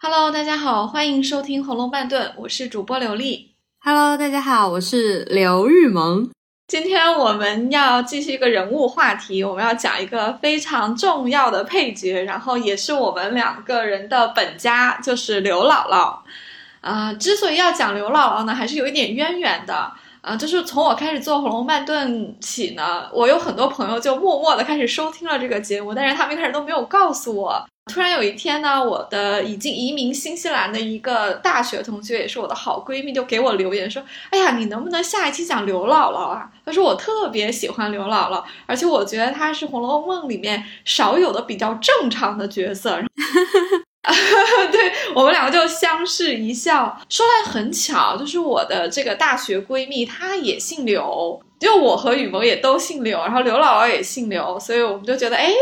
[0.00, 3.56] Hello，大家好，欢迎收听《红楼半顿》，我是主播刘丽。
[3.80, 6.30] Hello，大家好，我是刘玉萌。
[6.68, 16.18] 今天我们要继续一个人物话题，我们要讲一个非常重要的配角，然后也是我们两个人的本家，就是刘姥姥。
[16.80, 19.92] 啊、之所以要讲刘姥姥呢，还是有一点渊源的。
[20.20, 27.66] 啊、就是从我开始做《红楼半顿》起呢，我有很多朋友就默默的开始收听了这个节目，但是他们一开始都没有告诉我。
[27.88, 43.00] 突然有一天呢，我的已经移民新西兰的一个大学同学，也是我的好闺蜜，就给我留言说：“哎呀，你能不能下一期讲刘姥姥啊？”她说我特别喜欢刘姥姥，而且我觉得她是《红楼梦》里面少有的比较正常的角色。
[44.70, 46.98] 对我们两个就相视一笑。
[47.08, 55.52] 说来很巧，就是我的这个大学闺蜜，她也姓刘，就我和雨萌也都姓刘，然后刘姥姥也姓刘，所以我们就觉得，哎，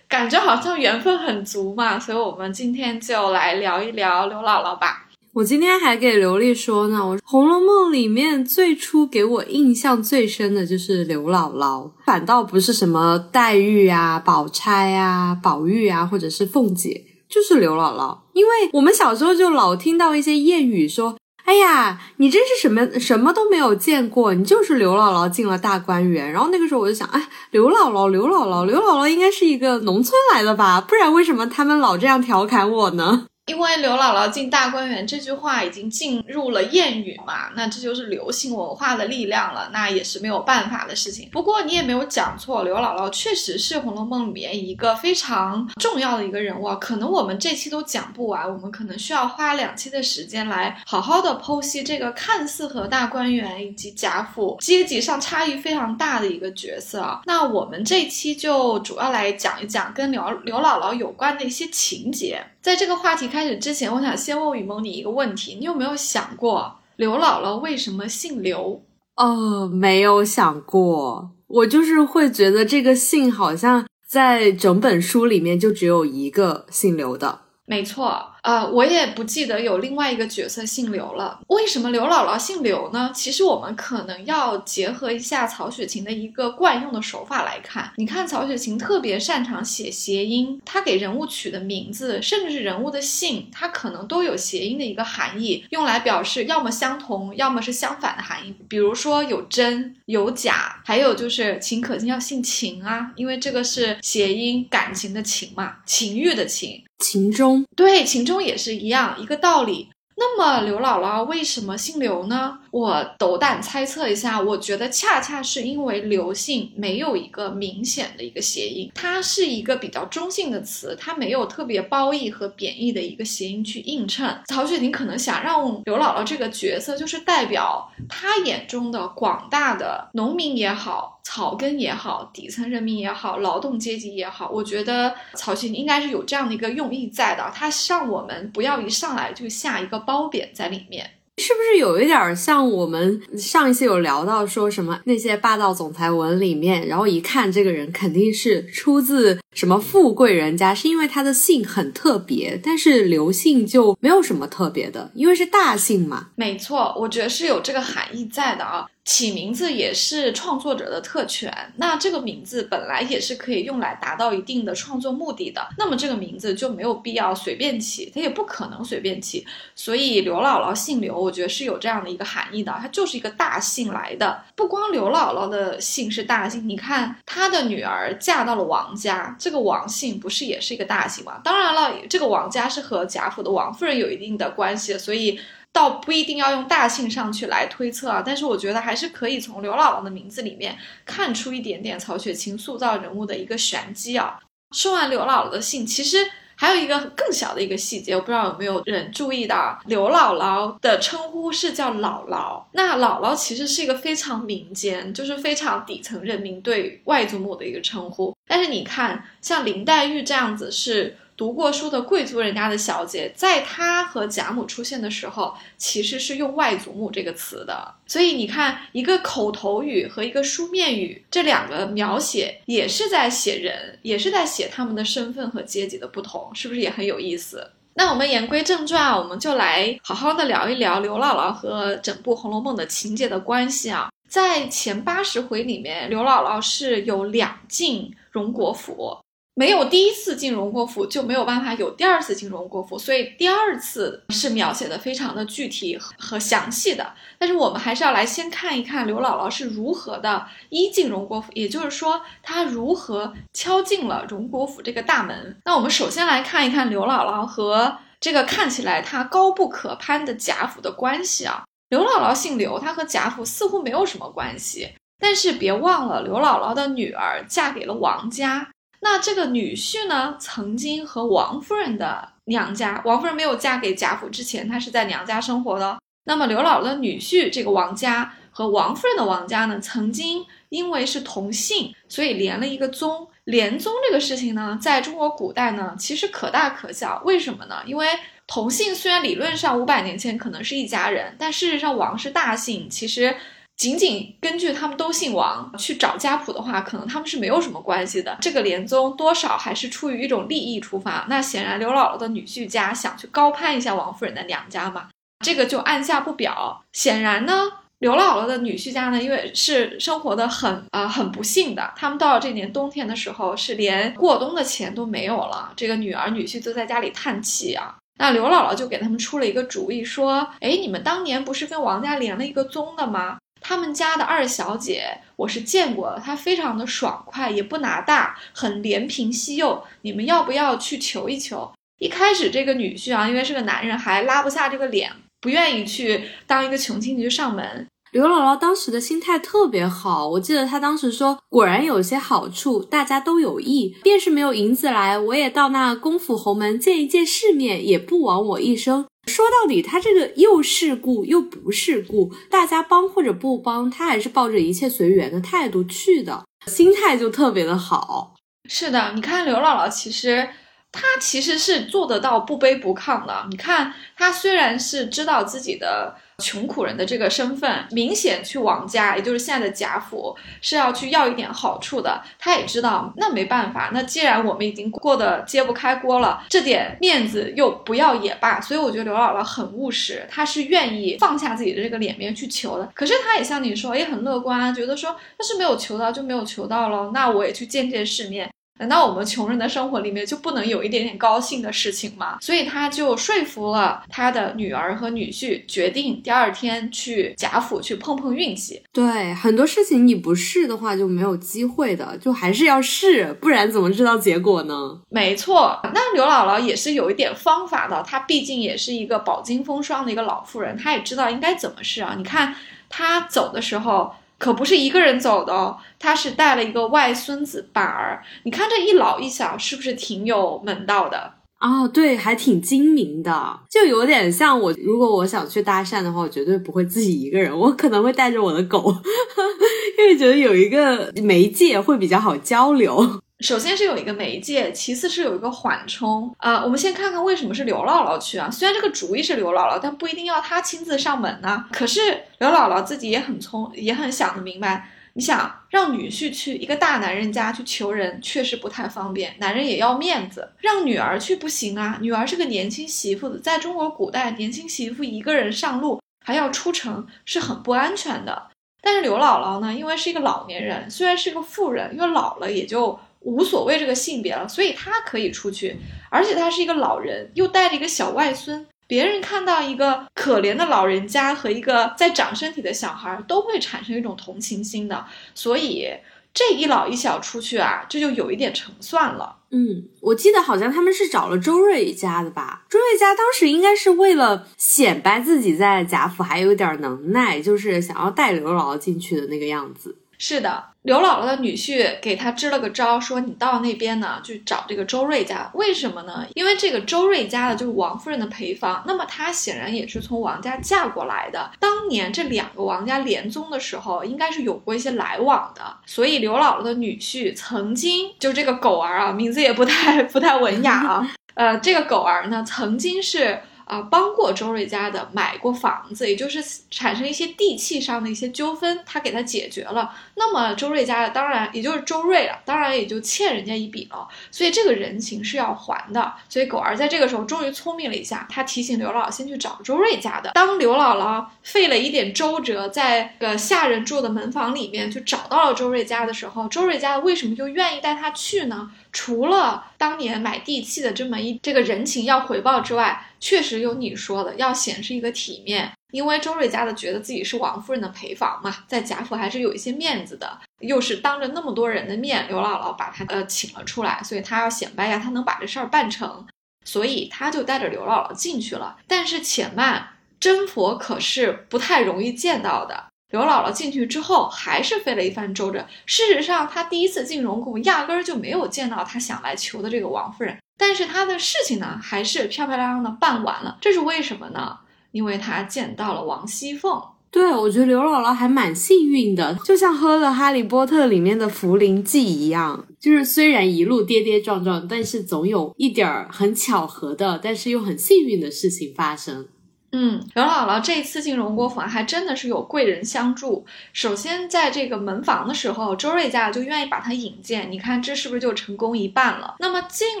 [0.08, 1.98] 感觉好像缘分很足嘛。
[1.98, 5.04] 所以我们今天就来聊一聊刘姥姥吧。
[5.34, 18.18] 我今天还给刘丽说呢，我《红楼梦》里面最初给我印象最深的就是刘姥姥，反倒不是什么黛玉啊、宝钗啊、宝玉啊，或者是凤姐，就是刘姥姥。
[18.32, 21.16] 因为我们小时候就老听到一些谚语说。
[21.48, 26.30] 哎呀，你真是什么什么都没有见过，你就是刘姥姥进了大观园。
[26.30, 30.78] 然后那个时候我就想，哎，刘姥姥，刘姥姥，刘姥姥应该是一个农村来的吧？
[30.78, 33.24] 不然为什么他们老这样调侃我呢？
[33.48, 41.28] 因为刘姥姥进大观园这句话已经进入了谚语嘛，那这就是流行文化的力量了，那也是没有办法的事情。
[41.32, 46.76] 不过你也没有讲错，刘姥姥确实是《红楼梦》里面一个非常重要的一个人物啊。
[46.76, 57.22] 可能我们这期都讲不完，我们可能需要花两期的时间来好好的剖析这个看似和大观园以及贾府阶级上差异非常大的一个角色啊。
[57.24, 62.44] 那我们这期就主要来讲一讲跟刘刘姥姥有关的一些情节。
[62.68, 68.82] 在这个话题开始之前，我想先问雨萌你一个问题：你有没有想过刘姥姥为什么姓刘？
[69.16, 77.40] 哦，没有想过，我就是会觉得这个姓好像在整本书里面就只有一个姓刘的。
[77.64, 81.38] 没错，呃，我也不记得有另外一个角色姓刘了。
[81.48, 83.10] 为什么刘姥姥姓刘呢？
[83.14, 87.92] 其实我们可能要结合一下曹雪芹的一个惯用的手法来看。
[87.96, 98.54] 你看，曹雪芹特别擅长写谐音，他给人物取的名字，甚至是人物的姓，他可能都有谐音的一个含义，用来表示要么相同，要么是相反的含义。
[98.66, 106.82] 比如说有真、有假，还有就是秦可卿要姓秦啊，因为这个是谐音感情的情嘛，情欲的情。
[106.98, 109.88] 秦钟，对，秦钟也是一样一个道理。
[110.16, 112.58] 那么刘姥姥为什么姓刘呢？
[112.70, 124.38] 我斗胆猜测一下，我觉得恰恰是因为刘姓没有一个明显的一个谐音，它是一个比较中性的词，它没有特别褒义和贬义的一个谐音去映衬。
[124.46, 131.16] 曹雪芹可能想让刘姥姥这个角色，就是代表他眼中的广大的农民也好。
[131.24, 137.52] 草根也好，底层人民也好，劳动阶级也好，我觉得曹雪芹应该是有这样的一个用意在的。
[137.54, 156.28] 他让我们不要一上来就下一个褒贬在里面，是不是有一点像我们上一期有聊到说什么那些霸道总裁文里面，然后一看这个人肯定是出自什么富贵人家，是因为他的姓很特别，但是刘姓就没有什么特别的，因为是大姓嘛。
[156.34, 158.86] 没错，我觉得是有这个含义在的啊。
[159.08, 174.42] 起名字也是创作者的特权，那这个名字本来也是可以用来达到一定的创作目的的，那么这个名字就没有必要随便起，它也不可能随便起，所以刘姥姥姓刘，我觉得是有这样的一个含义的，它就是一个大姓来的。
[174.54, 181.40] 不光刘姥姥的姓是大姓，你看她的女儿嫁到了王家，这个王姓不是也是一个大姓吗？
[181.42, 185.40] 当然了，这个王家是和贾府的王夫人有一定的关系，所以。
[185.72, 194.40] 倒不一定要用大姓上去来推测啊，但是我觉得还是可以从刘姥姥的名字里面看出一点点曹雪芹塑造人物的一个玄机啊。
[194.74, 196.18] 说完刘姥姥的姓，其实
[196.56, 202.64] 还有一个更小的一个细节，我不知道有没有人注意到，刘姥姥的称呼是叫姥姥。
[202.72, 208.34] 那姥姥其实是一个非常民间，就是非常底层人民对外祖母的一个称呼。
[208.48, 211.16] 但是你看，像林黛玉这样子是。
[211.38, 217.94] 读过书的贵族人家的小姐，在她和贾母出现的时候，其实是用外祖母这个词的。
[218.06, 227.70] 所以你看，一个口头语和一个书面语，这两个描写也是在写人，也是在写他们的身份和阶级的不同，是不是也很有意思？
[227.94, 234.08] 那我们言归正传，我们就来好好的聊一聊刘姥姥和整部《红楼梦》的情节的关系啊。
[234.28, 239.16] 在前八十回里面，刘姥姥是有两进荣国府。
[239.58, 247.12] 没有第一次进荣国府，就没有办法有第二次进荣国府，所以第二次是描写的非常的具体和详细的。
[247.40, 255.56] 但是我们还是要来先看一看刘姥姥是如何的一进荣国府，也就是说她如何敲进了荣国府这个大门。
[255.64, 261.64] 那我们首先来看一看刘姥姥和这个看起来她高不可攀的贾府的关系啊。
[261.88, 268.68] 刘姥姥姓刘，她和贾府似乎没有什么关系，但是别忘了刘姥姥的女儿嫁给了王家。
[269.00, 275.98] 那这个女婿呢，曾经和王夫人的娘家，王夫人没有嫁给贾府之前，她是在娘家生活的。
[276.24, 283.26] 那么刘姥姥的女婿这个王家和王夫人的王家呢，曾经因为是同姓，所以连了一个宗。
[283.44, 287.22] 连宗这个事情呢，在中国古代呢，其实可大可小。
[287.24, 287.76] 为什么呢？
[287.86, 288.06] 因为
[288.46, 293.36] 同姓虽然理论上五百年前可能是一家人，但事实上王是大姓，其实。
[293.78, 298.36] 仅仅根据他们都姓王去找家谱的话，可能他们是没有什么关系的。
[298.40, 301.24] 这个连宗多少还是出于一种利益出发。
[301.30, 305.08] 那显然刘姥姥的女婿家想去高攀一下王夫人的娘家嘛，
[305.44, 306.82] 这个就按下不表。
[306.92, 307.70] 显然呢，
[308.00, 315.72] 刘姥姥的女婿家呢，因为是生活的很啊很不幸的，他们到了这年冬天的时候是连过冬的钱都没有了。
[315.76, 317.94] 这个女儿女婿就在家里叹气啊。
[318.18, 323.38] 那刘姥姥就给他们出了一个主意，说：哎，你们当年不是跟王家连了一个宗的吗？
[323.60, 329.84] 他们家的二小姐，我是见过，她非常的爽快，也不拿大，很怜贫惜幼。
[330.02, 331.72] 你们要不要去求一求？
[331.98, 335.10] 一开始这个女婿啊，因为是个男人，还拉不下这个脸，
[335.40, 337.86] 不愿意去当一个穷亲戚上门。
[338.10, 343.94] 刘姥姥当时的心态特别好，我记得她当时说：“果然有些好处，大家都有益。
[344.02, 358.34] 便是没有银子来，我也到那公府侯门见一见世面，也不枉我一生。”说到底，他这个又世故又不世故，大家帮或者不帮，他还是抱着一切随缘的态度去的，心态就特别的好。
[358.70, 360.48] 是的，你看刘姥姥，其实
[360.90, 363.46] 她其实是做得到不卑不亢的。
[363.50, 366.16] 你看她虽然是知道自己的。
[366.42, 372.22] 穷苦人的这个身份，明显去王家，也就是现在的贾府，是要去要一点好处的。
[372.38, 378.60] 他也知道，那没办法，那既然我们已经过得揭不开锅了，这点面子又不要也罢。
[378.60, 382.88] 所以我觉得刘姥姥很务实，她是愿意放下自己的这个脸面去求的。
[382.94, 388.48] 可是她也像你说，也很乐观，觉得说要是没有求到就没有求到了，那我也去见见世面。
[388.78, 392.38] 难道我们穷人的生活里面就不能有一点点高兴的事情吗？
[392.40, 398.82] 所以他就说服了他的女儿和女婿，决定第二天去贾府去碰碰运气。
[398.92, 405.00] 对，很多事情你不试的话就没有机会的，就还是要试，不然怎么知道结果呢？
[405.08, 412.14] 没错，那刘姥姥也是有一点方法的，她毕竟也是一个饱经风霜的一个老妇人，她也知道应该怎么试啊。
[412.16, 412.54] 你看
[412.88, 414.12] 她走的时候。
[414.38, 418.22] 可不是一个人走的哦，他是带了一个外孙子板儿。
[418.44, 421.88] 你看这一老一小，是不是挺有门道的哦？
[421.88, 424.72] 对，还挺精明的，就有点像我。
[424.74, 428.94] 如果我想去搭讪的话，我绝对不会自己一个人，我可能会带着我的狗，
[429.98, 433.20] 因为觉得有一个媒介会比较好交流。
[433.40, 436.34] 首先是有一个媒介，其次是有一个缓冲。
[436.38, 438.50] 啊，我们先看看为什么是刘姥姥去啊？
[438.50, 441.66] 虽然这个主意是刘姥姥，但不一定要她亲自上门呢。
[441.72, 444.90] 可是刘姥姥自己也很聪，也很想得明白。
[445.12, 450.52] 你想让女婿去一个大男人家去求人，确实不太方便，男人也要面子。
[450.58, 458.48] 让女儿去不行啊，女儿是个年轻媳妇子，在中国古代，年轻媳妇一个人上路还要出城，是很不安全的。
[458.80, 462.98] 但是刘姥姥呢，因为是一个老年人，虽然是个妇人，因为老了也就。
[463.20, 465.76] 无所谓这个性别了，所以他可以出去，
[466.10, 468.66] 而且他是一个老人，又带着一个小外孙。
[468.86, 475.04] 别人看到一个可怜的老人家和一个在长身体的小孩，都会产生一种同情心的。
[475.34, 475.86] 所以
[476.32, 479.36] 这一老一小出去啊，这就有一点成算了。
[479.50, 482.64] 嗯，我记得好像他们是找了周瑞家的吧？
[482.70, 489.96] 周瑞家当时应该是为了显摆自己在贾府还有点能耐，就是想要带刘姥姥进去的那个样子。
[490.20, 495.48] 是的，刘姥姥的女婿给她支了个招，说你到那边呢，去找这个周瑞家。
[495.54, 496.26] 为什么呢？
[496.34, 501.52] 因为这个周瑞家的就是王夫人的陪房，那么她显然也是从王家嫁过来的。
[501.60, 505.62] 当年这两个王家联宗的时候，应该是有过一些来往的。
[505.86, 511.10] 所以刘姥姥的女婿曾经就这个狗儿啊，名字也不太 不太文雅啊。
[511.34, 513.40] 呃，这个狗儿呢，曾经是。
[513.68, 519.94] 啊，帮过周瑞家的买过房子，也就是产生一些地契上的一些纠纷，他给他解决了。
[520.14, 524.08] 那么周瑞家的当然也就是周瑞了，当然也就欠人家一笔了。
[524.30, 526.14] 所以这个人情是要还的。
[526.28, 530.30] 所以狗儿在这个时候终于聪明了一下，他提醒刘姥姥先去找周瑞家的。
[530.34, 538.70] 当刘姥姥费了一点周折，在个下人住的门房里面就找到了周瑞家的时候，周瑞家为什么就愿意带他去呢？
[538.92, 545.72] 除了当年买地契的这么一这个人情要回报之外，确实有你说的要显示一个体面。
[545.90, 556.26] 因为周瑞家的觉得自己是王夫人的陪房嘛，在贾府还是有一些面子的，又是当着那么多人的面，刘姥姥把他呃请了出来，所以他要显摆呀，他能把这事儿办成，
[556.66, 558.76] 所以他就带着刘姥姥进去了。
[558.86, 559.88] 但是且慢，
[560.20, 562.87] 真佛可是不太容易见到的。
[563.10, 565.66] 刘姥姥进去之后，还是费了一番周折。
[565.86, 570.36] 事实上，她第一次进荣宫，压根儿就没有见到她想来求的这个王夫人。
[570.58, 573.56] 但是她的事情呢，还是漂漂亮亮的办完了。
[573.60, 574.58] 这是为什么呢？
[574.92, 576.82] 因为她见到了王熙凤。
[577.10, 589.26] 对，我觉得刘姥姥还蛮幸运的，就像喝了《哈利波特》里面的茯苓剂一样，就是虽然一路跌跌撞撞，但是总有一点儿很巧合的，但是又很幸运的事情发生。
[589.72, 593.44] 嗯，刘姥姥这次进荣国府还真的是有贵人相助。
[593.74, 597.52] 首先，在这个门房的时候，周瑞家就愿意把她引荐。
[597.52, 599.36] 你看，这是不是就成功一半了？
[599.40, 600.00] 那么进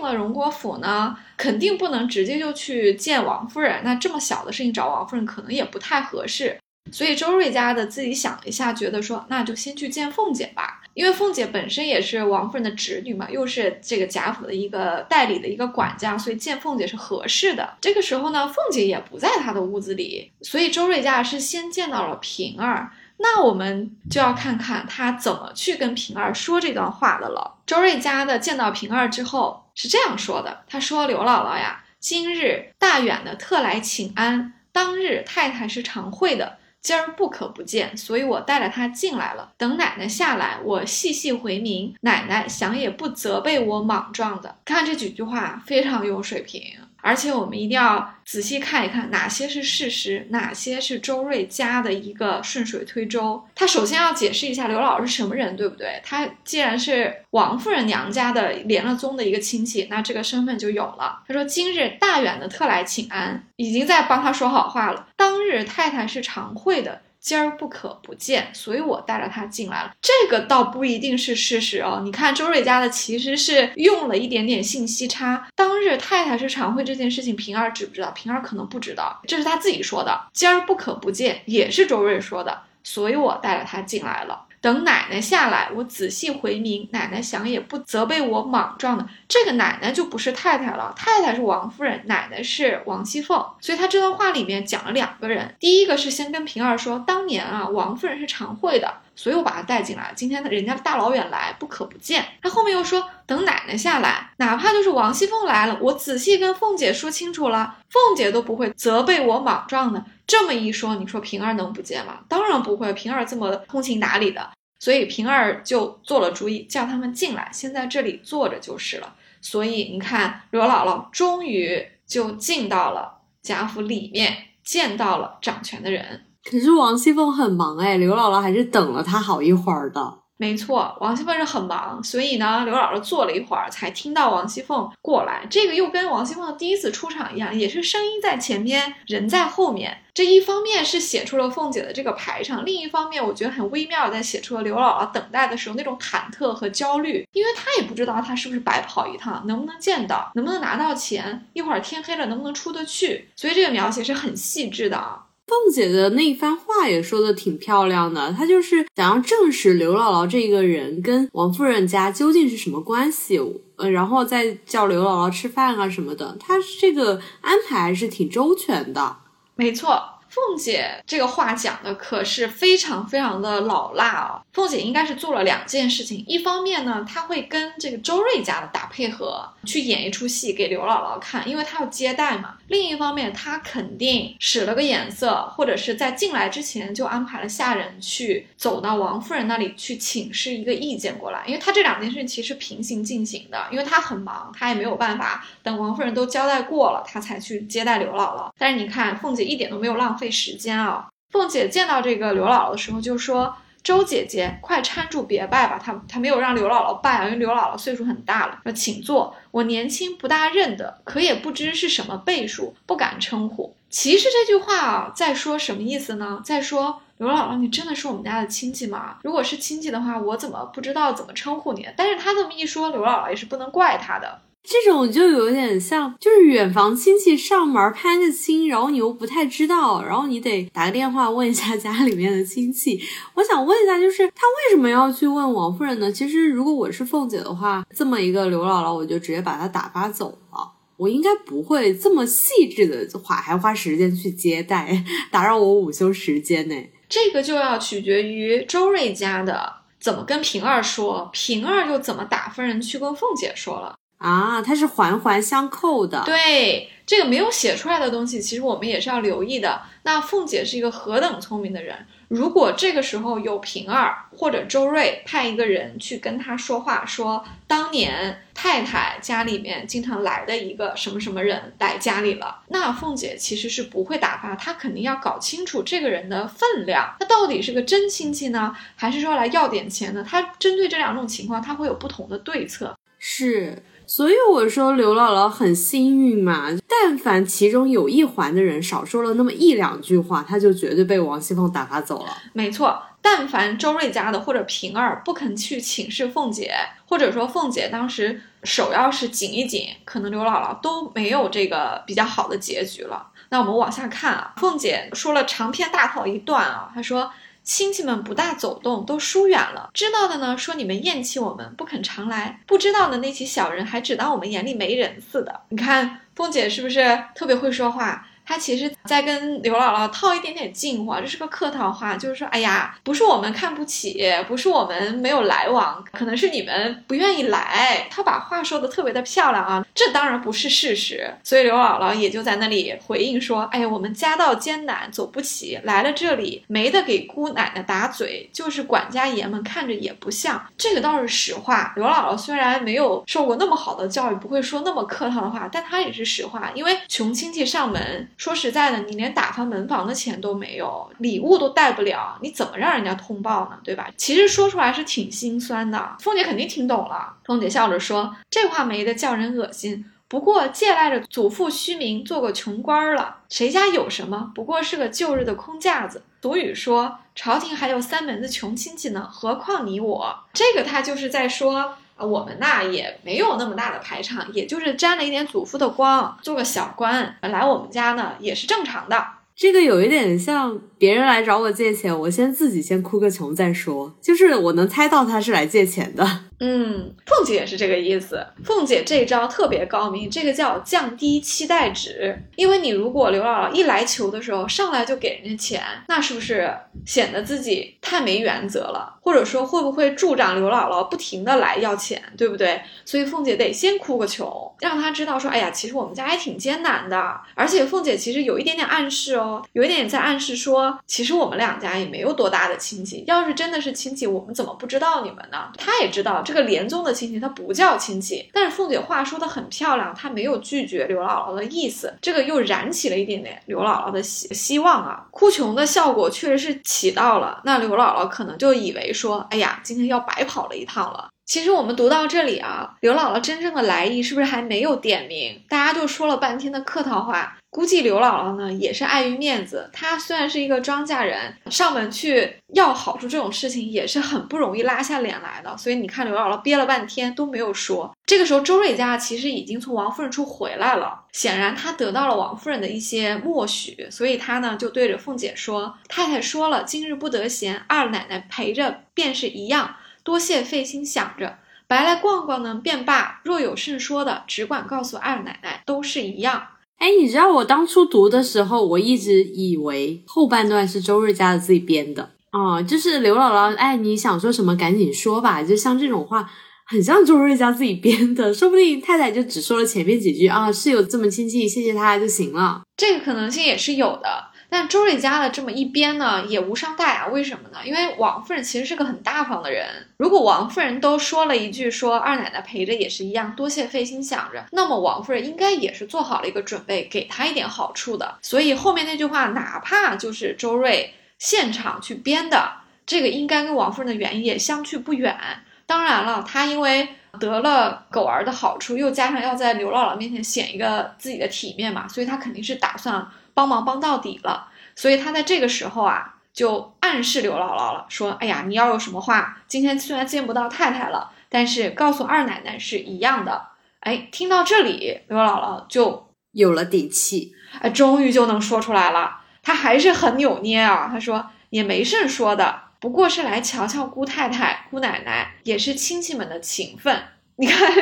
[0.00, 3.82] 了荣国府呢，肯定不能直接就去见王夫人。
[3.84, 6.58] 那这么小的事情找王夫人，可能也不太合适。
[6.92, 17.76] 所以周瑞家的自己想了一下，觉得说那就先去见凤姐吧，因为凤姐本身也是王夫人的侄女嘛，又是这个贾府的一个代理的一个管家，所以见凤姐是合适的。
[17.80, 22.90] 这个时候呢，凤姐也不在她的屋子里，所以周瑞家是先见到了平儿。
[23.20, 27.56] 那我们就要看看他怎么去跟平儿说这段话的了。
[27.66, 39.52] 周瑞家的见到平儿之后是这样说的，他说：“刘姥姥呀，今日大远的特来请安，当日太太是常会的。”今儿不可不见，所以我带着他进来了。
[39.56, 41.94] 等奶奶下来，我细细回明。
[42.00, 44.56] 奶奶想也不责备我莽撞的。
[44.64, 46.62] 看这几句话非常有水平。
[47.00, 53.42] 而且我们一定要仔细看一看哪些是事实，哪些是周瑞家的一个顺水推舟。
[53.54, 56.00] 他首先要解释一下刘姥姥是什么人，对不对？
[56.04, 61.22] 他既然是王夫人娘家的连了宗的一个亲戚，那这个身份就有了。
[61.26, 65.08] 他说今日大远的特来请安，已经在帮他说好话了。
[65.16, 67.00] 当日太太是常会的。
[67.28, 69.92] 今儿不可不见，所以我带着他进来了。
[70.00, 72.00] 这个倒不一定是事实哦。
[72.02, 75.46] 你看周瑞家的其实是用了一点点信息差。
[75.54, 78.10] 当日太太是常会这件事情，平儿知不知道？
[78.12, 80.18] 平儿可能不知道，这是他自己说的。
[80.32, 84.46] 今儿不可不见，也是周瑞说的，所以我带着他进来了。
[84.60, 86.88] 等奶奶下来，我仔细回明。
[86.92, 89.06] 奶奶想也不责备我莽撞的。
[89.28, 93.38] 这个奶奶就不是太太了，太太是王夫人，奶奶是王熙凤。
[93.60, 95.54] 所以她这段话里面讲了两个人。
[95.60, 100.12] 第一个是先跟平儿说，当年啊，王夫人是常会的，所以我把她带进来。
[100.14, 102.24] 今天人家大老远来，不可不见。
[102.40, 110.04] 他后面又说，等奶奶下来，哪怕就是王熙凤来了，我仔细跟凤姐说清楚了，凤姐都不会责备我莽撞的。
[110.24, 112.20] 这么一说，你说平儿能不见吗？
[112.28, 119.16] 当然不会，平儿这么通情达理的，所以平儿就做了主意，叫他们进来，先在这里坐着就是了。
[119.40, 126.26] 所以你看，刘姥姥终于就进到了贾府里面，见到了掌权的人。
[126.50, 130.18] 可是王熙凤很忙哎，刘姥姥还是等了她好一会儿的。
[130.40, 135.44] 没错，王熙凤是很忙，所以呢，刘姥姥坐了一会儿才听到王熙凤过来。
[135.50, 139.98] 这个又跟王熙凤的第一次出场一样，也是声音在前面，人在后面。
[140.14, 155.24] 这一方面是写出了凤姐的这个排场，另一方面我觉得很微妙，在写出了刘姥姥等待的时候那种忐忑和焦虑，因为她也不知道她是不是白跑一趟，能不能见到，能不能拿到钱，一会儿天黑了能不能出得去，所以这个描写是很细致的啊。
[155.48, 163.40] 凤姐的那一番话也说的挺漂亮的，她就是想要证实刘姥姥这个人跟王夫人家究竟是什么关系，
[163.76, 169.16] 呃，然后再叫刘姥姥吃饭啊什么的，她这个安排还是挺周全的。
[169.56, 170.17] 没错。
[170.28, 174.42] 凤姐这个话讲的可是非常非常的老辣哦！
[174.52, 198.50] 凤姐应该是做了两件事情，一方面呢，她会跟这个周瑞家的打配合，去演一出戏给刘姥姥看，因为她要接待嘛；另一方面，她肯定使了个眼色，或者是在进来之前就安排了下人去走到王夫人那里去请示一个意见过来，因为她这两件事情其实平行进行的，因为她很忙，她也没有办法等王夫人都交代过了，她才去接待刘姥姥。
[198.58, 200.17] 但是你看，凤姐一点都没有浪。
[200.18, 201.08] 费时间啊！
[201.30, 208.58] 凤姐见到这个刘姥姥的时候，就说：“周姐姐，快搀住别拜吧。”她她没有让刘姥姥拜啊，因为刘姥姥岁数很大了。
[208.64, 216.40] 说：“请坐，我年轻不大认得，可也不知是什么辈数，不敢称呼。”其实这句话啊，在说什么意思呢？
[216.44, 219.16] 在说刘姥姥，你真的是我们家的亲戚吗？
[219.22, 221.86] 如果是亲戚的话，我怎么不知道怎么称呼你？
[221.96, 224.40] 但是她这么一说，刘姥姥也是不能怪她的。
[224.62, 233.00] 这种就有点像，就是远房亲戚上门攀个亲，然后你又不太知道，然后你得打个电话问一下家里面的亲戚。
[233.34, 236.12] 我想问一下，就是他为什么要去问王夫人呢？
[236.12, 240.72] 其实如果我是凤姐的话，这么一个刘姥姥，我就直接把她打发走了。
[240.98, 246.74] 我应该不会这么细致的花，还花时间去接待，打扰我午休时间呢。
[247.08, 253.94] 这个就要取决于周瑞家的怎么跟平儿说，平儿又怎么打发人去跟凤姐说了。
[254.18, 256.22] 啊，它是环环相扣的。
[256.24, 259.82] 对，这个没有写出来的东西，其实我们也是要留意的。
[260.02, 261.94] 那凤姐是一个何等聪明的人，
[262.26, 280.26] 如果这个时候有平儿或者周瑞派一个人去跟她说话，说当年太太家里面经常来的一个什么什么人来家里了，那凤姐其实是不会打发，她肯定要搞清楚这个人的分量，他到底是个真亲戚呢，还是说来要点钱呢？
[280.28, 282.96] 她针对这两种情况，她会有不同的对策。
[283.20, 283.80] 是。
[284.08, 292.32] 所以我说刘姥姥很幸运嘛，但凡其中有一环的人少说了那么一两句话，他就绝对被王熙凤打发走了。
[292.54, 296.72] 没错，但凡周瑞家的或者平儿不肯去请示凤姐，
[297.06, 303.26] 或者说凤姐当时手要是紧一紧，可能刘姥姥都没有这个比较好的结局了。
[303.50, 307.30] 那我们往下看啊，凤姐说了长篇大套一段啊，她说。
[307.68, 309.90] 亲戚们不大走动，都疏远了。
[309.92, 315.60] 知道的呢，说你们厌弃我们，不肯常来；不知道的那起小人，还只当我们眼里没人似的。
[315.68, 318.26] 你看，凤姐是不是特别会说话？
[318.48, 328.06] 他其实在跟刘姥姥套一点点近乎，这是个客套话，就是说，哎呀，不是我们看不起，不是我们没有来往，可能是你们不愿意来。
[328.10, 331.30] 他把话说的特别的漂亮啊，这当然不是事实。
[331.44, 340.64] 所以刘姥姥也就在那里回应说，哎呀，我们家道艰难，走不起，来了这里没得给姑奶奶打嘴，就是管家爷们看着也不像。
[340.78, 341.92] 这个倒是实话。
[341.96, 348.26] 刘姥姥虽然没有受过那么好的教育，不会说那么客套的话，但她也是实话，因为穷亲戚上门。
[348.38, 353.78] 说实在的，你连打发门房的钱都没有，礼物都带不了，你怎么让人家通报呢？
[353.82, 354.08] 对吧？
[354.16, 356.16] 其实说出来是挺心酸的。
[356.20, 363.38] 凤姐肯定听懂了，凤姐笑着说：“这话没得叫人恶心，不过借赖着祖父虚名，做个穷官了。
[363.48, 364.52] 谁家有什么？
[364.54, 366.22] 不过是个旧日的空架子。
[366.40, 370.44] 俗语说，朝廷还有三门子穷亲戚呢，何况你我？
[370.52, 379.24] 这个他就是在说。”啊，我们那也没有那么大的排场，也就是沾了一点祖父的光，做个小官来我们家呢，也是正常的。
[379.54, 386.26] 这个有一点像别人来找我借钱，我先自己先哭个穷再说，就是我能猜到他是来借钱的。
[386.60, 388.44] 嗯，凤姐也是这个意思。
[388.64, 392.36] 凤姐这招特别高明，这个叫降低期待值。
[392.56, 396.68] 因为你如果刘姥姥一来求的时候上来就给人家钱，那是不是
[397.06, 399.14] 显得自己太没原则了？
[399.20, 402.80] 或者说会不会助长刘姥姥不停的来要钱，对不对？
[403.04, 407.40] 所以凤姐得先哭个穷，让她知道说，哎呀，其实我们家也挺艰难的。
[407.54, 413.24] 而且凤姐其实有一点点暗示哦，有一点点在暗示说，其实我们两家也没有多大的亲戚。
[413.26, 415.70] 要是真的是亲戚，我们怎么不知道你们呢？
[415.76, 416.42] 她也知道。
[416.42, 431.28] 这个连宗的亲戚他不叫亲戚，但是凤姐话说的很漂亮，她没有拒绝刘姥姥的意思，这个又燃起了一点点刘姥姥的希希望啊，哭穷的效果确实是起到了，那刘姥姥可能就以为说，哎呀，今天要白跑了一趟了。
[431.44, 435.62] 其实我们读到这里啊，刘姥姥真正的来意是不是还没有点名？
[435.68, 439.90] 大家就说了半天的客套话，估计刘姥姥呢也是碍于面子。
[439.92, 445.76] 她虽然是一个庄稼人，上门去要好处这种事情也是很不容易拉下脸来的。
[445.76, 448.14] 所以你看刘姥姥憋了半天都没有说。
[448.26, 463.40] 这个时候周瑞家其实已经从王夫人处回来了，显然他得到了王夫人的一些默许，所以他呢就对着凤姐说：“太太说了，今日不得闲，二奶奶陪着便是一样。”多谢费心想着，白来逛逛呢便罢。
[463.44, 466.66] 若有甚说的，只管告诉二奶奶，都是一样。
[466.98, 475.62] 哎，你知道我当初读的时候，我一直以为后半段是周瑞家的自己编的哦，就是刘姥姥，哎，你想说什么赶紧说吧。
[475.62, 476.50] 就像这种话，
[476.86, 482.82] 很像周瑞家自己编的，说不定太太就只说了前面几句啊，是有这么亲戚，谢谢他就行了。
[482.96, 484.47] 这个可能性也是有的。
[484.70, 487.26] 但周瑞家的这么一编呢，也无伤大雅。
[487.28, 487.78] 为什么呢？
[487.84, 489.86] 因为王夫人其实是个很大方的人。
[490.18, 498.38] 如果王夫人都说了一句说二奶奶陪着也是一样，多谢费心想着，那么王夫人应该也是做好了一个准备，给她一点好处的。
[498.42, 502.72] 所以后面那句话，哪怕就是周瑞现场去编的，
[503.06, 505.38] 这个应该跟王夫人的原意也相去不远。
[505.86, 513.26] 当然了，他因为得了狗儿的好处，又加上要在刘姥姥面前显一个自己的体面嘛，所以他肯定是打算。
[513.54, 523.60] 帮忙帮到底了，所以他在这个时候啊，就暗示刘姥姥了，说：“哎呀，你要有什么话，今天虽然见不到太太了，但是告诉二奶奶是一样的。”
[523.98, 529.40] 哎，听到这里，刘姥姥就有了底气，哎，终于就能说出来了。
[529.60, 537.22] 她还是很扭捏啊，她说也没甚说的，不过是来瞧瞧姑太太、姑奶奶，也是亲戚们的情分。
[537.56, 537.92] 你看，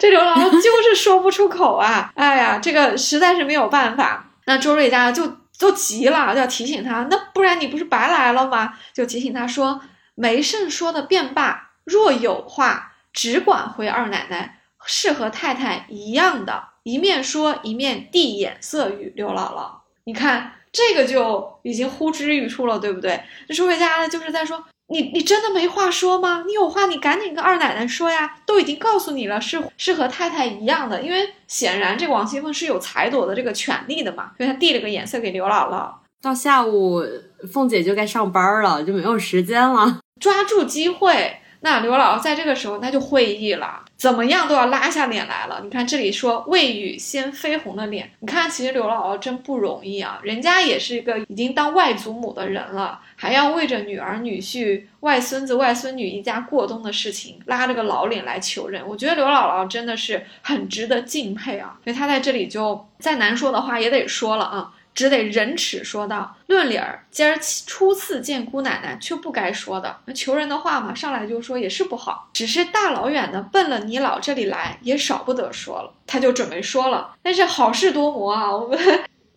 [0.00, 2.12] 这刘姥姥就是说不出口啊！
[2.16, 4.30] 哎呀，这个实在是没有办法。
[4.46, 8.74] 那周瑞家就就急了，就要提醒他，那不然你不是白来了吗？
[8.92, 9.80] 就提醒他说，
[10.16, 16.64] 没甚说的便罢，若有话，只管回二奶奶，是和太太一样的。
[16.82, 19.70] 一面说，一面递眼色与刘姥姥。
[20.04, 23.18] 你看，这个就已经呼之欲出了，对不对？
[23.48, 24.62] 这周瑞家呢，就是在说。
[24.88, 26.44] 你你真的没话说吗？
[26.46, 28.36] 你有话你赶紧跟二奶奶说呀！
[28.44, 35.90] 都已经告诉你了，是是和太太一样的，因为显然这个王熙凤是有裁夺的这个权利的嘛，所以她递了个眼色给刘姥姥。
[36.20, 37.02] 到下午，
[37.50, 41.38] 凤姐就该上班了，就没有时间了，抓住机会。
[41.60, 45.60] 那刘姥姥在这个时候，那就会意了，怎么样都要拉下脸来了。
[45.62, 58.82] 你看这里说未雨先飞红的脸，你看其实刘姥姥真不容易啊，人家也是一个已经当外祖母的人了，还要为着女儿女婿、外孙子外孙女一家过冬的事情，拉着个老脸来求人。
[58.86, 64.72] 我觉得刘姥姥真的是很值得敬佩啊，所以她在这里就再难说的话也得说了啊。
[64.94, 69.96] 只得忍耻说道：“论理儿，今儿初次见姑奶奶，却不该说的。
[70.04, 72.30] 那求人的话嘛，上来就说也是不好。
[72.32, 75.92] 只是大老远的奔了你老这里来，也少不得说了。
[76.06, 78.54] 他就准备说了，但是好事多磨啊！
[78.54, 78.78] 我们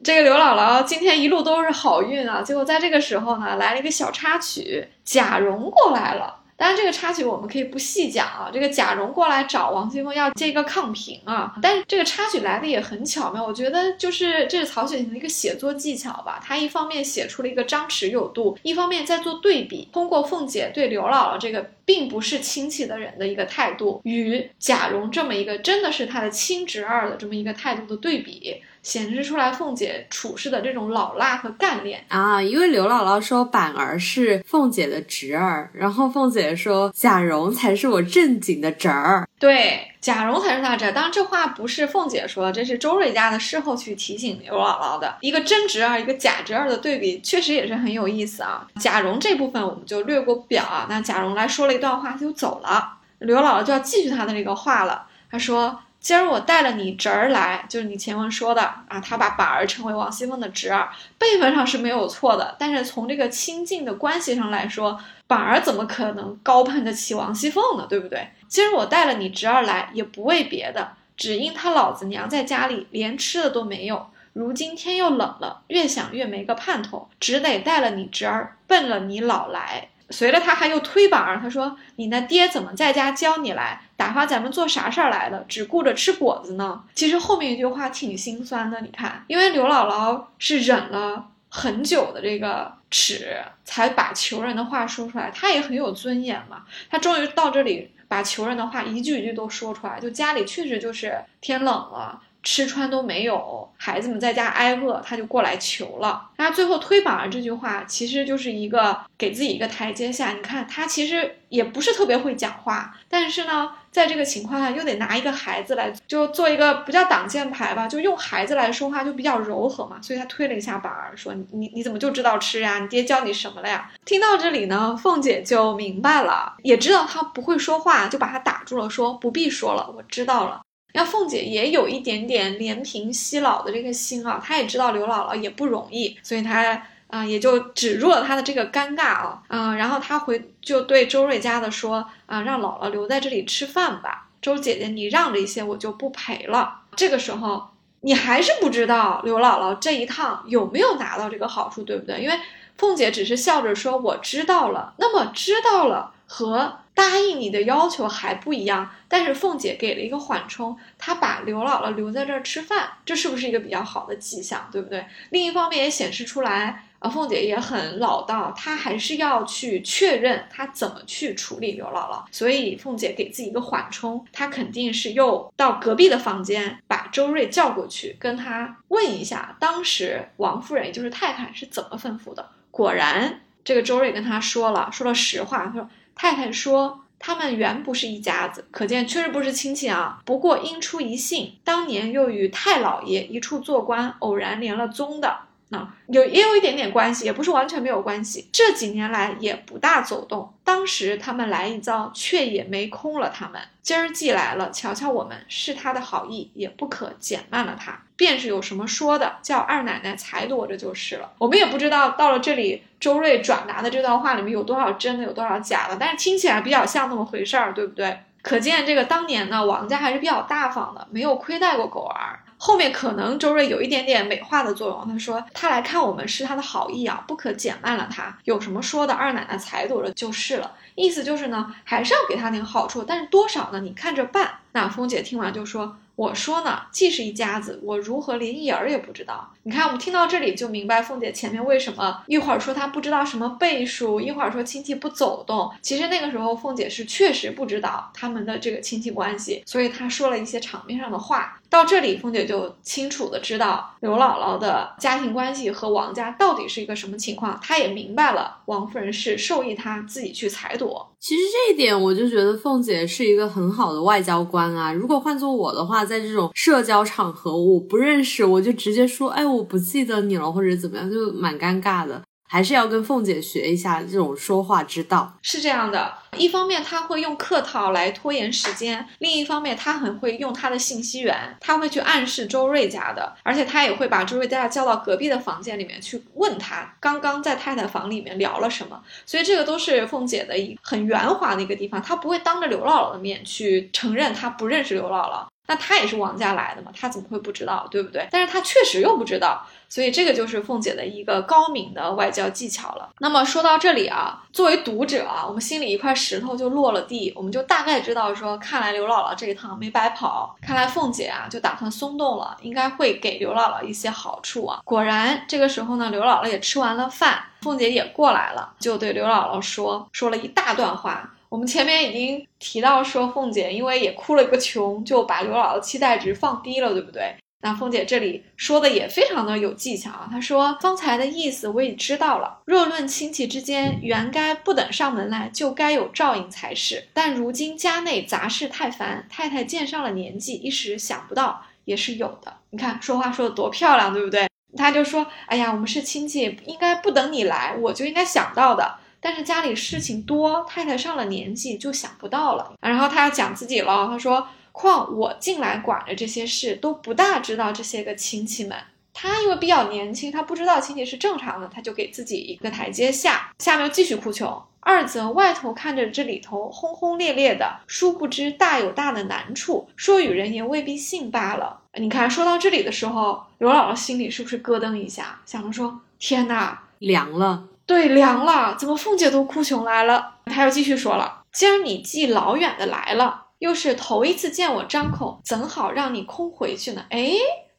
[0.04, 8.50] 这个刘姥姥今天一路都是好运啊，结果在这个时候呢，来了一个小插曲，贾蓉过来了。”当然，这个插曲我们可以不细讲啊。
[8.52, 13.46] 这个贾蓉过来找王熙凤要借一个抗评啊，但是这个插曲来的也很巧妙。
[13.46, 16.42] 我觉得就是这是曹雪芹的一个写作技巧吧。
[16.44, 28.62] 他一方面写出了一个张弛有度，一方面在做对比，通过凤姐对刘姥姥这个并不是亲戚的人的一个态度，与贾蓉这么一个真的是他的亲侄儿的这么一个态度的对比。
[28.88, 40.94] 显示出来凤姐处事的这种老辣和干练啊，因为刘姥姥说板儿是凤姐的侄儿，然后凤姐说贾蓉才是我正经的侄儿，对，贾蓉才是他侄儿。
[40.94, 45.18] 当然这话不是凤姐说的，这是周瑞家的事后去提醒刘姥姥的。
[45.20, 48.66] 一个真侄儿，一个假侄儿的对比，确实也是很有意思啊。
[48.80, 50.88] 贾蓉这部分我们就略过不表啊。
[50.90, 55.78] 那贾蓉来说了一段话就走了，刘姥姥就要继续她的这个话了，她说。
[56.08, 67.86] 今儿我带了你侄儿来，就是你前文说的啊，他把板儿称为王熙凤的侄儿，辈分上是没有错的，但是从这个亲近的关系上来说，板儿怎么可能高攀得起王熙凤呢？
[67.90, 68.26] 对不对？
[68.48, 79.90] 今儿我带了你侄儿来，也不为别的，只因他老子娘在家里连吃的都没有，如今天又冷了，越想越没个盼头，只得带了你侄儿奔了你老来。
[80.10, 83.82] 随着他还又推板儿，他说：“你那爹怎么在家教你来？
[83.98, 85.44] 打发咱们做啥事儿来了？
[85.50, 95.30] 只顾着吃果子呢？”其实后面一句话挺心酸的，你看，因为刘姥姥是忍了很久的这个耻，才把求人的话说出来。
[95.30, 100.00] 她也很有尊严嘛，她终于到这里把求人的话一句一句都说出来。
[100.00, 102.22] 就家里确实就是天冷了。
[102.50, 106.30] 吃穿都没有，孩子们在家挨饿，他就过来求了。
[106.38, 110.32] 那最后推板儿这句话，其实就是一个给自己一个台阶下。
[110.32, 119.98] 你看他其实也不是特别会讲话，但是呢，在这个情况下又得拿一个孩子来，就做一个不叫挡箭牌吧，就用孩子来说话就比较柔和嘛。
[120.02, 122.80] 所以他推了一下板儿，说你你怎么就知道吃呀？
[122.80, 123.92] 你爹教你什么了呀？
[124.06, 130.62] 听到这里呢，凤姐就明白了，也知道他不会说话，就把他打住了，说不必说了，我知道了。
[130.94, 146.82] 那凤姐也有一点点怜贫惜老的这个心啊，她也知道刘姥姥也不容易，所以她啊也就止住了她的这个尴尬啊，嗯，然后她回就对周瑞家的说啊，让姥姥留在这里吃饭吧，周姐姐你让着一些，我就不陪了。
[146.96, 147.68] 这个时候
[148.02, 152.20] 你还是不知道刘姥姥这一趟有没有拿到这个好处，对不对？
[152.22, 152.40] 因为
[152.76, 156.80] 凤姐只是笑着说我知道了，那么知道了和。
[156.98, 165.06] 答应你的要求还不一样，但是凤姐给了一个缓冲，她把刘姥姥留在这儿吃饭，这是不是一个比较好的迹象，对不对？
[165.30, 182.50] 另一方面也显示出来，啊，凤姐也很老道，她还是要去确认她怎么去处理刘姥姥，所以凤姐给自己一个缓冲，她肯定是又到隔壁的房间把周瑞叫过去，跟他问一下当时王夫人也就是太太是怎么吩咐的。
[182.72, 185.88] 果然，这个周瑞跟他说了，说了实话，他说。
[186.18, 190.20] 太太说：“他们原不是一家子，可见确实不是亲戚啊。
[190.26, 195.47] 不过因出一姓，当年又与太老爷一处做官，偶然连了宗的。
[195.70, 198.48] 啊，有也有一点点关系，也不是完全没有关系。
[198.54, 203.62] 这几年来也不大走动，当时他们来一遭，却也没空了他们。
[203.82, 208.02] 今儿既来了，瞧瞧我们，是他的好意，也不可减慢了他。
[208.16, 211.34] 便是有什么说的，叫二奶奶裁夺着就是了。
[211.38, 218.20] 我们也不知道到了这里，周瑞转达的这段话里面有多少真的，有多少假的，但是听起来比较像那么回事儿，对不对？
[218.42, 222.40] 可见这个当年呢，王家还是比较大方的，没有亏待过狗儿。
[222.58, 228.38] 后面可能周瑞有一点点美化的作用，他说他来看我们是他的好意啊，不可减慢了他。
[228.44, 230.74] 有什么说的，二奶奶裁夺了就是了。
[230.96, 233.80] 意思就是呢，还是要给他点好处，但是多少呢？
[233.82, 234.56] 你看着办。
[234.72, 235.98] 那凤姐听完就说。
[236.18, 239.54] 我说呢，既是一家子，我如何连一儿也不知道？
[239.62, 245.72] 你看，我们听到这里就明白凤姐前面为什么一会儿说她不知道什么倍数，一会儿说亲戚不走动。
[245.80, 251.60] 其实那个时候凤姐是确实不知道他们的这个亲戚关系，所以她说了一些场面上的话。
[251.70, 261.14] 到这里，凤姐就清楚的知道刘姥姥的家庭关系和王家到底是一个什么情况，她也明白了王夫人是授意她自己去裁夺。
[261.20, 264.94] 其实这一点，我就觉得凤姐是一个很好的外交官啊。
[264.94, 272.22] 如果换做我的话，在这种社交场合，我不认识，我就直接说，哎，我不记得你了，或者怎么样，就蛮尴尬的。
[272.48, 275.38] 还是要跟凤姐学一下这种说话之道。
[275.42, 289.02] 是这样的，一方面他会用客套来拖延时间，另一方面他很会用他的信息源，他会去暗示周瑞家的，而且他也会把周瑞家叫到隔壁的房间里面去问他刚刚在太太房里面聊了什么。
[289.26, 295.46] 所以这个都是凤姐的一很圆滑的一个地方，她不会当着刘姥姥的面去承认她不认识刘姥姥。
[295.70, 298.26] 那他也是王家来的嘛，他怎么会不知道，对不对？
[298.32, 299.68] 但是他确实又不知道。
[299.90, 303.10] 所以这个就是凤姐的一个高明的外交技巧了。
[303.20, 314.82] 那么说到这里啊，作为读者啊，我们心里一块石头就落了地，我们就大概知道说，看来刘姥姥这一趟没白跑，看来凤姐啊就打算松动了，应该会给刘姥姥一些好处啊。
[314.84, 321.34] 果然，这个时候呢，刘姥姥也吃完了饭，凤姐也过来了，就对刘姥姥说说了一大段话。
[321.50, 327.34] 我们前面已经提到说，凤姐因为也哭了一个穷，就把刘姥姥期待值放低了，对不对？
[327.60, 332.60] 那凤姐这里说的也非常的有技巧啊，她说方才的意思我已知道了。
[332.66, 337.08] 若论亲戚之间，原该不等上门来就该有照应才是。
[337.14, 342.58] 但如今家内杂事太繁，太太见上了年纪，一时想不到也是有的。
[342.70, 344.48] 你看说话说的多漂亮，对不对？
[344.78, 348.98] 她就说，哎呀，我们是亲戚，应该不等你来，我就应该想到的。
[349.20, 352.74] 但是家里事情多，太太上了年纪就想不到了。
[352.82, 354.48] 然后她要讲自己了，她说。
[354.78, 358.78] 况我进来管着这些事，都不大知道这些个亲戚们。
[359.12, 363.52] 他因为比较年轻，他不知道亲戚是正常的，他就给自己一个台阶下。
[363.58, 364.62] 下面继续哭穷。
[364.82, 371.82] 二则外头看着这里头轰轰烈烈的，殊不知大有大的难处，说与人也未必信罢了。
[371.96, 377.64] 你看，说到这里的时候，刘姥姥心里是不是咯噔一下，想着说：天哪，凉了。
[377.88, 378.76] 对，凉了。
[378.78, 380.36] 怎么凤姐都哭穷来了？
[380.46, 383.47] 他又继续说了：既然你既老远的来了。
[383.60, 387.06] 又是头一次见我张口，怎好让你空回去呢？
[387.10, 387.32] 哎，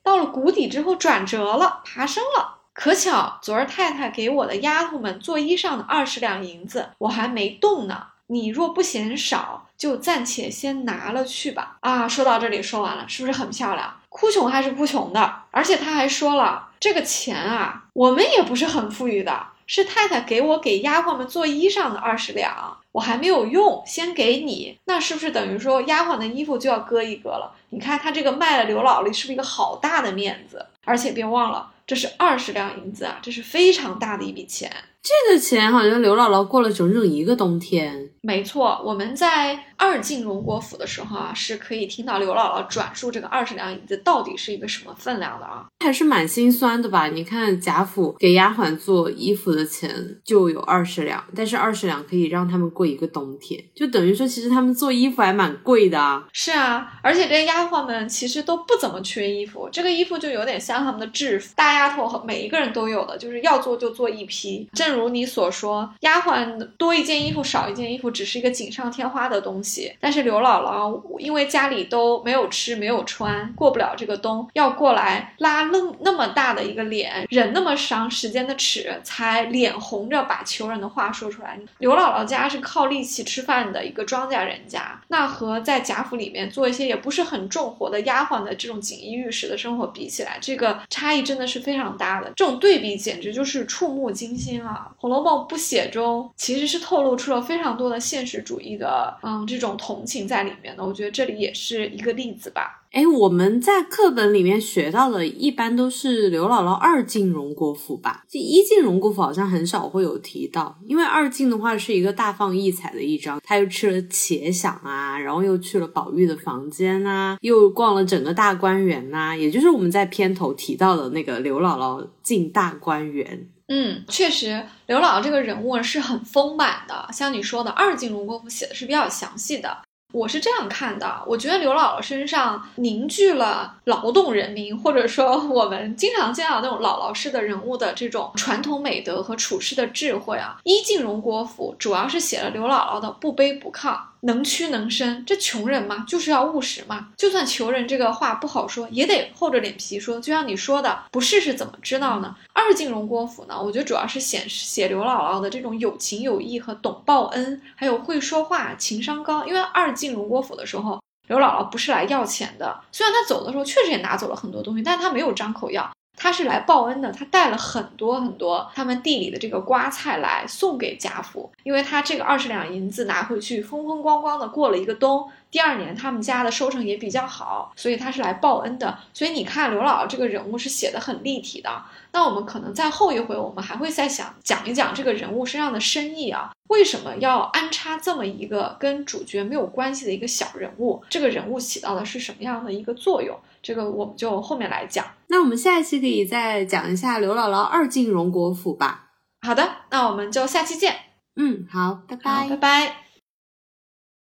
[0.02, 2.56] 到了谷底之后转折了，爬升了。
[2.72, 8.06] 可巧昨儿太太给我的丫头们做衣裳的二十两银子，我还没动呢。
[8.30, 11.78] 你若不嫌少，就暂且先拿了去吧。
[11.80, 14.00] 啊，说到这里说完了，是不是很漂亮？
[14.08, 19.46] 哭穷还是哭穷的，而且他还说了，这个钱啊，我们也不是很富裕的。
[19.68, 27.54] 是太太给我给丫鬟们做衣裳的二十两，我还没有用，先给你，那是不是等于说丫鬟的衣服就要割一割了？
[27.68, 30.66] 你看他这个卖了刘姥姥，是不是一个好大的面子？
[30.86, 34.70] 而且别忘了，这是二十两银子啊，这是非常大的一笔钱。
[35.00, 38.10] 这个钱好像刘姥姥过了整整一个冬天。
[38.20, 47.06] 没错，我们在二进荣国府的时候啊，是可以听到刘姥姥转述这个二十两银子到底是一个什么分量的啊，还是蛮心酸的吧？
[47.06, 56.26] 你看贾府给丫鬟做衣服的钱就有二十两，但是二十两可以让他们过一个冬天，就等于说其实他们做衣服还蛮贵的啊。
[56.34, 64.68] 是啊，而且这些丫鬟们其实都不怎么缺衣服，这个衣服就有点像他们的制服，大丫头和每一个人都有的，就是要做就做一批。
[64.72, 68.08] 正如你所说，丫鬟多一件衣服少一件衣服。
[68.18, 81.56] 只是一个锦上添花的东西，但是刘姥姥因为家里都没有吃没有穿，过不了这个冬，要过来拉那那么大的一个脸，忍那么长时间的尺，才脸红着把求人的话说出来。
[81.78, 92.32] 刘姥姥家是靠力气吃饭的一个庄稼人家，那和在贾府里面做一些也不是很重活的丫鬟的这种锦衣玉食的生活比起来，这个差异真的是非常搭的。
[92.34, 94.88] 这种对比简直就是触目惊心啊！
[95.00, 97.98] 《红楼梦》不写中其实是透露出了非常多的。
[98.00, 102.82] 现实主义的，嗯，这种同情在里面的，我觉得这里也是一个例子吧。
[102.90, 108.24] 哎，我们在课本里面学到的，一般都是刘姥姥二进荣国府吧？
[108.26, 123.48] 这一进荣国府好像很少会有提到，因为二进的话是一个大放异彩的一章，他又去了且想啊，然后又去了宝玉的房间啊，又逛了整个大观园呐，也就是我们在片头提到的那个刘姥姥进大观园。
[123.68, 129.82] 嗯，确实，刘姥姥这个人物是很丰满的，像你说的，二进荣国府写的是比较详细的。
[130.14, 140.58] 我是这样看的，我觉得刘姥姥身上凝聚了劳动人民，或者说 我们经常见到那种姥姥式的人物的这种传统美德和处事的智慧啊。
[140.64, 143.94] 一进荣国府主要是写了刘姥姥的不卑不亢。
[144.20, 147.08] 能屈能伸，这穷人嘛，就是要务实嘛。
[147.16, 150.20] 就算求人这个话不好说，也得厚着脸皮说。
[150.20, 152.34] 就像你说的，不试试怎么知道呢？
[152.52, 159.44] 二进荣国府呢，我觉得主要是显示写刘姥姥的这种有情有义和懂报恩，还有会说话，情商高。
[159.46, 165.88] 因为二进荣国府的时候，刘姥姥不是来要钱的，虽然她走的时候确实也拿走了很多东西，但是她没有张口要。
[166.18, 175.30] 他是来报恩的，他带了很多很多他们地里的这个瓜菜来送给贾府，因为他这个二十两银子拿回去，风风光光的过了一个冬。
[175.50, 178.98] 第二年他们家的收成也比较好，所以他是来报恩的。
[179.14, 181.70] 所以你看刘姥姥这个人物是写的很立体的。
[182.12, 191.02] 那我们可能在后一回，我们还会再想讲一讲这个人物身上的深意啊，为什么要安插这么一个跟主角没有关系的一个小人物？
[191.08, 193.34] 这个人物起到的是什么样的一个作用？
[193.62, 195.04] 这个我们就后面来讲。
[195.28, 199.10] 那我们下一期可以再讲一下刘姥姥二进荣国府吧。
[199.40, 200.96] 好的，那我们就下期见。
[201.36, 203.07] 嗯，好，拜拜，拜拜。